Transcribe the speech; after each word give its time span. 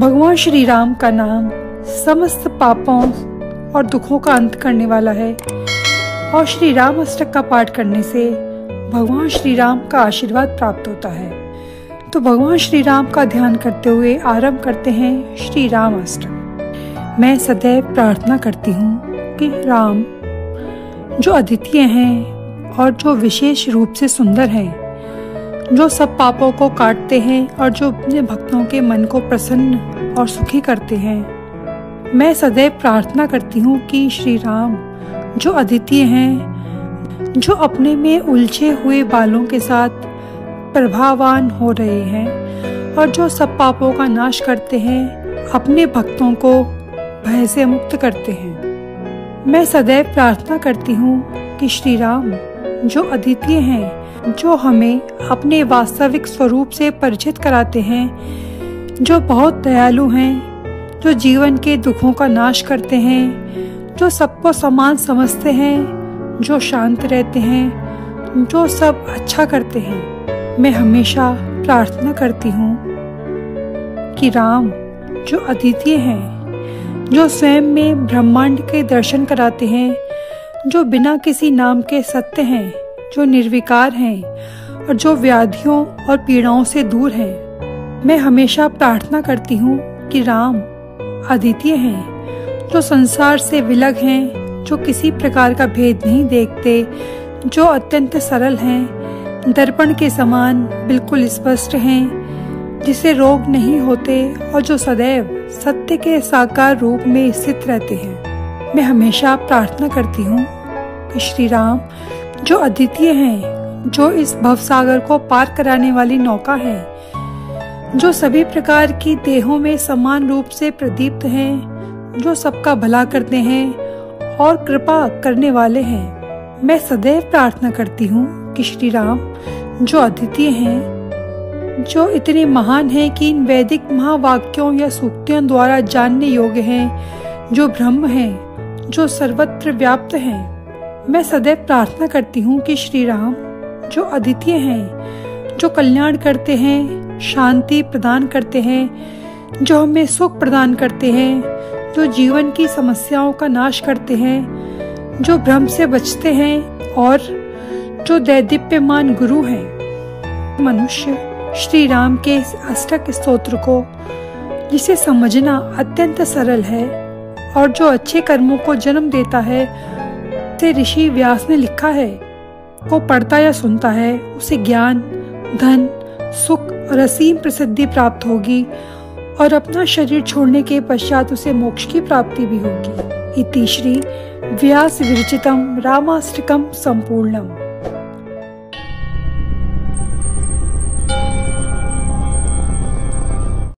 भगवान 0.00 0.36
श्री 0.36 0.64
राम 0.64 0.94
का 0.94 1.10
नाम 1.10 1.50
समस्त 1.86 2.48
पापों 2.48 3.00
और 3.72 3.86
दुखों 3.86 4.18
का 4.18 4.34
अंत 4.34 4.54
करने 4.54 4.86
वाला 4.86 5.10
है। 5.10 5.32
और 6.34 6.46
श्री 6.46 6.72
राम 6.72 7.00
अष्टक 7.00 7.32
का 7.32 7.42
पाठ 7.42 7.70
करने 7.70 8.02
से 8.02 8.30
भगवान 8.94 9.28
श्री 9.28 9.54
राम 9.54 9.80
का 9.88 9.98
आशीर्वाद 9.98 10.48
प्राप्त 10.48 10.88
होता 10.88 11.08
है। 11.08 11.30
तो 12.10 12.20
भगवान 12.20 12.56
श्री 12.56 12.82
राम 12.82 13.06
का 13.06 13.24
ध्यान 13.24 13.56
करते 13.56 13.90
हुए 13.90 14.16
आरंभ 14.18 14.60
करते 14.60 14.90
हैं 14.90 15.36
श्री 15.36 15.68
राम 15.68 16.02
अष्टक। 16.02 17.16
मैं 17.20 17.38
सदैव 17.38 17.94
प्रार्थना 17.94 18.36
करती 18.36 18.70
हूँ 18.70 19.00
कि 19.36 19.48
राम, 19.48 20.04
जो 21.20 21.32
अद्वितीय 21.32 21.82
हैं 21.82 22.72
और 22.72 22.90
जो 22.90 23.14
विशेष 23.14 23.68
रूप 23.68 23.92
से 23.92 24.08
सुंदर 24.08 24.48
हैं 24.48 24.79
जो 25.72 25.88
सब 25.88 26.18
पापों 26.18 26.52
को 26.52 26.68
काटते 26.68 27.20
हैं 27.20 27.56
और 27.56 27.70
जो 27.70 27.88
अपने 27.88 28.22
भक्तों 28.22 28.64
के 28.64 28.80
मन 28.80 29.04
को 29.04 29.20
प्रसन्न 29.20 30.14
और 30.18 30.28
सुखी 30.28 30.60
करते 30.60 30.96
हैं। 30.96 32.14
मैं 32.14 32.34
सदैव 32.34 32.70
प्रार्थना 32.70 33.26
करती 33.26 33.60
हूँ 33.60 33.86
कि 33.86 34.10
श्री 34.10 34.36
राम, 34.36 34.76
जो 35.38 35.52
अद्वितीय 35.52 36.02
हैं, 36.02 37.32
जो 37.32 37.54
अपने 37.54 37.96
में 37.96 38.20
उलझे 38.20 38.70
हुए 38.70 39.02
बालों 39.02 39.44
के 39.46 39.60
साथ 39.60 39.88
प्रभावान 40.72 41.50
हो 41.50 41.72
रहे 41.72 42.00
हैं 42.00 42.94
और 42.94 43.10
जो 43.10 43.28
सब 43.28 43.58
पापों 43.58 43.92
का 43.92 44.06
नाश 44.06 44.40
करते 44.40 44.78
हैं, 44.78 45.08
अपने 45.48 45.86
भक्तों 45.86 46.34
को 46.34 46.64
भय 47.26 47.46
से 47.46 47.64
मुक्त 47.64 47.96
करते 47.96 48.32
हैं। 48.32 48.58
मैं 49.46 49.64
सदैव 49.64 50.04
प्रार्थना 50.04 50.58
करती 50.58 50.94
हूँ 50.94 51.24
कि 51.58 51.68
श्री 51.68 51.96
राम, 51.96 52.30
जो 52.84 53.02
अद्वितीय 53.02 53.58
हैं 53.58 53.99
जो 54.28 54.56
हमें 54.56 55.00
अपने 55.30 55.62
वास्तविक 55.62 56.26
स्वरूप 56.26 56.70
से 56.70 56.90
परिचित 56.90 57.38
कराते 57.38 57.80
हैं, 57.80 58.18
जो 59.00 59.20
बहुत 59.20 59.54
दयालु 59.54 60.08
हैं, 60.08 60.50
जो 61.00 61.12
जीवन 61.12 61.56
के 61.56 61.76
दुखों 61.76 62.12
का 62.12 62.28
नाश 62.28 62.62
करते 62.62 62.96
हैं, 62.96 63.50
जो 63.96 64.10
सबको 64.10 64.52
समान 64.52 64.96
समझते 64.96 65.50
हैं, 65.50 65.86
जो 66.42 66.58
शांत 66.60 67.04
रहते 67.04 67.40
हैं, 67.40 67.72
जो 68.44 68.66
सब 68.68 69.06
अच्छा 69.08 69.44
करते 69.44 69.78
हैं। 69.78 70.02
मैं 70.58 70.70
हमेशा 70.70 71.38
प्रार्थना 71.40 72.12
करती 72.12 72.50
हूँ 72.50 72.78
कि 74.14 74.30
राम, 74.30 74.70
जो 75.28 75.38
अद्वितीय 75.38 75.96
हैं, 75.96 76.40
जो 77.04 77.28
स्वयं 77.28 77.62
में 77.62 78.06
ब्रह्मांड 78.06 78.60
के 78.60 78.82
दर्शन 78.82 79.24
कराते 79.24 79.66
हैं, 79.66 79.96
जो 80.66 80.84
बिना 80.84 81.16
किसी 81.16 81.50
नाम 81.50 81.82
के 81.82 82.02
सत्य 82.02 82.42
हैं 82.42 82.89
जो 83.14 83.24
निर्विकार 83.24 83.92
हैं 83.92 84.22
और 84.86 84.96
जो 84.96 85.14
व्याधियों 85.16 85.86
और 86.04 86.16
पीड़ाओं 86.16 86.64
से 86.64 86.82
दूर 86.82 87.12
हैं, 87.12 88.02
मैं 88.06 88.16
हमेशा 88.18 88.68
प्रार्थना 88.68 89.20
करती 89.20 89.56
हूँ 89.56 89.78
कि 90.08 90.22
राम 90.22 90.56
अद्वितीय 91.30 91.74
हैं, 91.74 92.68
जो 92.68 92.80
संसार 92.80 93.38
से 93.38 93.60
विलग 93.60 93.96
हैं, 93.96 94.64
जो 94.64 94.76
किसी 94.76 95.10
प्रकार 95.10 95.54
का 95.54 95.66
भेद 95.66 96.06
नहीं 96.06 96.24
देखते, 96.24 96.86
जो 97.46 97.64
अत्यंत 97.64 98.16
सरल 98.16 98.56
हैं, 98.56 99.52
दर्पण 99.52 99.94
के 99.94 100.10
समान 100.10 100.62
बिल्कुल 100.88 101.26
स्पष्ट 101.26 101.74
हैं, 101.74 102.82
जिसे 102.84 103.12
रोग 103.12 103.48
नहीं 103.48 103.80
होते 103.80 104.34
और 104.34 104.62
जो 104.62 104.76
सदैव 104.78 105.48
सत्य 105.50 105.96
के 105.96 106.20
साकार 106.20 106.78
रूप 106.78 107.00
में 107.06 107.32
स्थित 107.32 107.60
रहते 107.66 107.94
हैं। 107.94 108.74
मैं 108.74 108.82
हमेशा 108.82 109.36
प्रार्थना 109.36 109.88
करती 109.88 110.22
हूँ 110.22 110.46
कि 111.12 111.20
श्री 111.20 111.46
राम 111.46 111.80
जो 112.44 112.56
अद्वितीय 112.56 113.12
हैं, 113.12 113.90
जो 113.90 114.10
इस 114.10 114.34
भवसागर 114.34 114.98
को 114.98 115.18
पार 115.18 115.54
कराने 115.56 115.92
वाली 115.92 116.18
नौका 116.18 116.54
है, 116.54 116.86
जो 117.96 118.12
सभी 118.12 118.44
प्रकार 118.44 118.92
की 118.92 119.16
देहों 119.16 119.58
में 119.58 119.76
समान 119.76 120.28
रूप 120.28 120.44
से 120.44 120.70
प्रदीप्त 120.70 121.24
हैं, 121.24 122.18
जो 122.18 122.34
सबका 122.34 122.74
भला 122.74 123.04
करते 123.04 123.36
हैं 123.36 123.74
और 124.36 124.56
कृपा 124.56 125.08
करने 125.08 125.50
वाले 125.50 125.82
हैं। 125.82 126.62
मैं 126.64 126.78
सदैव 126.78 127.20
प्रार्थना 127.20 127.70
करती 127.70 128.06
हूँ 128.06 128.54
कि 128.54 128.62
श्री 128.62 128.90
राम 128.90 129.20
जो 129.82 129.98
अद्वितीय 129.98 130.48
हैं, 130.48 131.84
जो 131.84 132.08
इतने 132.08 132.44
महान 132.44 132.90
हैं 132.90 133.14
कि 133.14 133.28
इन 133.28 133.44
वैदिक 133.46 133.92
महावाक्यों 133.92 134.74
या 134.74 134.88
सूक्तियों 134.88 135.46
द्वारा 135.46 135.80
जानने 135.80 136.26
योग्य 136.26 136.60
हैं, 136.60 137.00
जो 137.52 137.68
ब्रह्म 137.68 138.06
हैं, 138.06 138.90
जो 138.90 139.06
सर्वत्र 139.08 139.72
व्याप्त 139.72 140.14
हैं 140.14 140.59
मैं 141.08 141.22
सदैव 141.22 141.56
प्रार्थना 141.56 142.06
करती 142.06 142.40
हूँ 142.40 142.60
कि 142.60 142.76
श्री 142.76 143.04
राम 143.04 143.34
जो 143.88 144.02
अद्वितीय 144.02 144.56
हैं, 144.56 145.56
जो 145.56 145.68
कल्याण 145.68 146.16
करते 146.16 146.56
हैं, 146.56 147.18
शांति 147.20 147.82
प्रदान 147.82 148.26
करते 148.26 148.60
हैं, 148.60 148.90
जो 149.62 149.82
हमें 149.82 150.06
सुख 150.06 150.38
प्रदान 150.40 150.74
करते 150.74 151.12
हैं, 151.12 151.42
जो 151.92 152.06
जीवन 152.06 152.50
की 152.50 152.68
समस्याओं 152.68 153.32
का 153.32 153.48
नाश 153.48 153.80
करते 153.80 154.14
हैं, 154.14 155.22
जो 155.22 155.38
भ्रम 155.38 155.66
से 155.66 155.86
बचते 155.86 156.32
हैं 156.32 156.80
और 156.92 157.18
जो 158.06 158.18
दैदीप्यमान 158.18 159.14
गुरु 159.14 159.42
हैं। 159.42 160.62
मनुष्य 160.62 161.16
श्री 161.56 161.86
राम 161.86 162.16
के 162.16 162.36
इस 162.36 162.54
अष्टक 162.70 163.10
स्तोत्र 163.10 163.56
को, 163.56 163.84
जिसे 164.72 164.96
समझना 164.96 165.56
अत्यंत 165.78 166.22
सरल 166.22 166.62
है 166.62 166.88
और 167.56 167.70
जो 167.70 167.86
अच्छे 167.86 168.20
कर्मों 168.20 168.58
को 168.58 168.74
जन्म 168.74 169.10
देता 169.10 169.38
है 169.38 169.90
से 170.60 170.72
ऋषि 170.72 171.08
व्यास 171.08 171.46
ने 171.50 171.56
लिखा 171.56 171.88
है, 171.88 172.20
वो 172.86 173.00
पढ़ता 173.00 173.38
या 173.38 173.52
सुनता 173.52 173.90
है, 173.90 174.18
उसे 174.18 174.56
ज्ञान, 174.56 175.00
धन, 175.60 175.88
सुख 176.46 176.60
और 176.60 176.98
असीम 176.98 177.36
प्रसिद्धि 177.36 177.86
प्राप्त 177.86 178.26
होगी 178.26 178.66
और 179.40 179.52
अपना 179.52 179.84
शरीर 179.84 180.22
छोड़ने 180.22 180.62
के 180.62 180.80
पश्चात 180.80 181.32
उसे 181.32 181.52
मोक्ष 181.52 181.86
की 181.86 182.00
प्राप्ति 182.00 182.46
भी 182.46 182.58
होगी। 182.58 183.40
इति 183.40 183.66
श्री 183.66 184.00
व्यास 184.52 185.02
विरचितम 185.02 185.80
रामाष्टकम 185.84 186.70
संपूर्णम। 186.74 187.59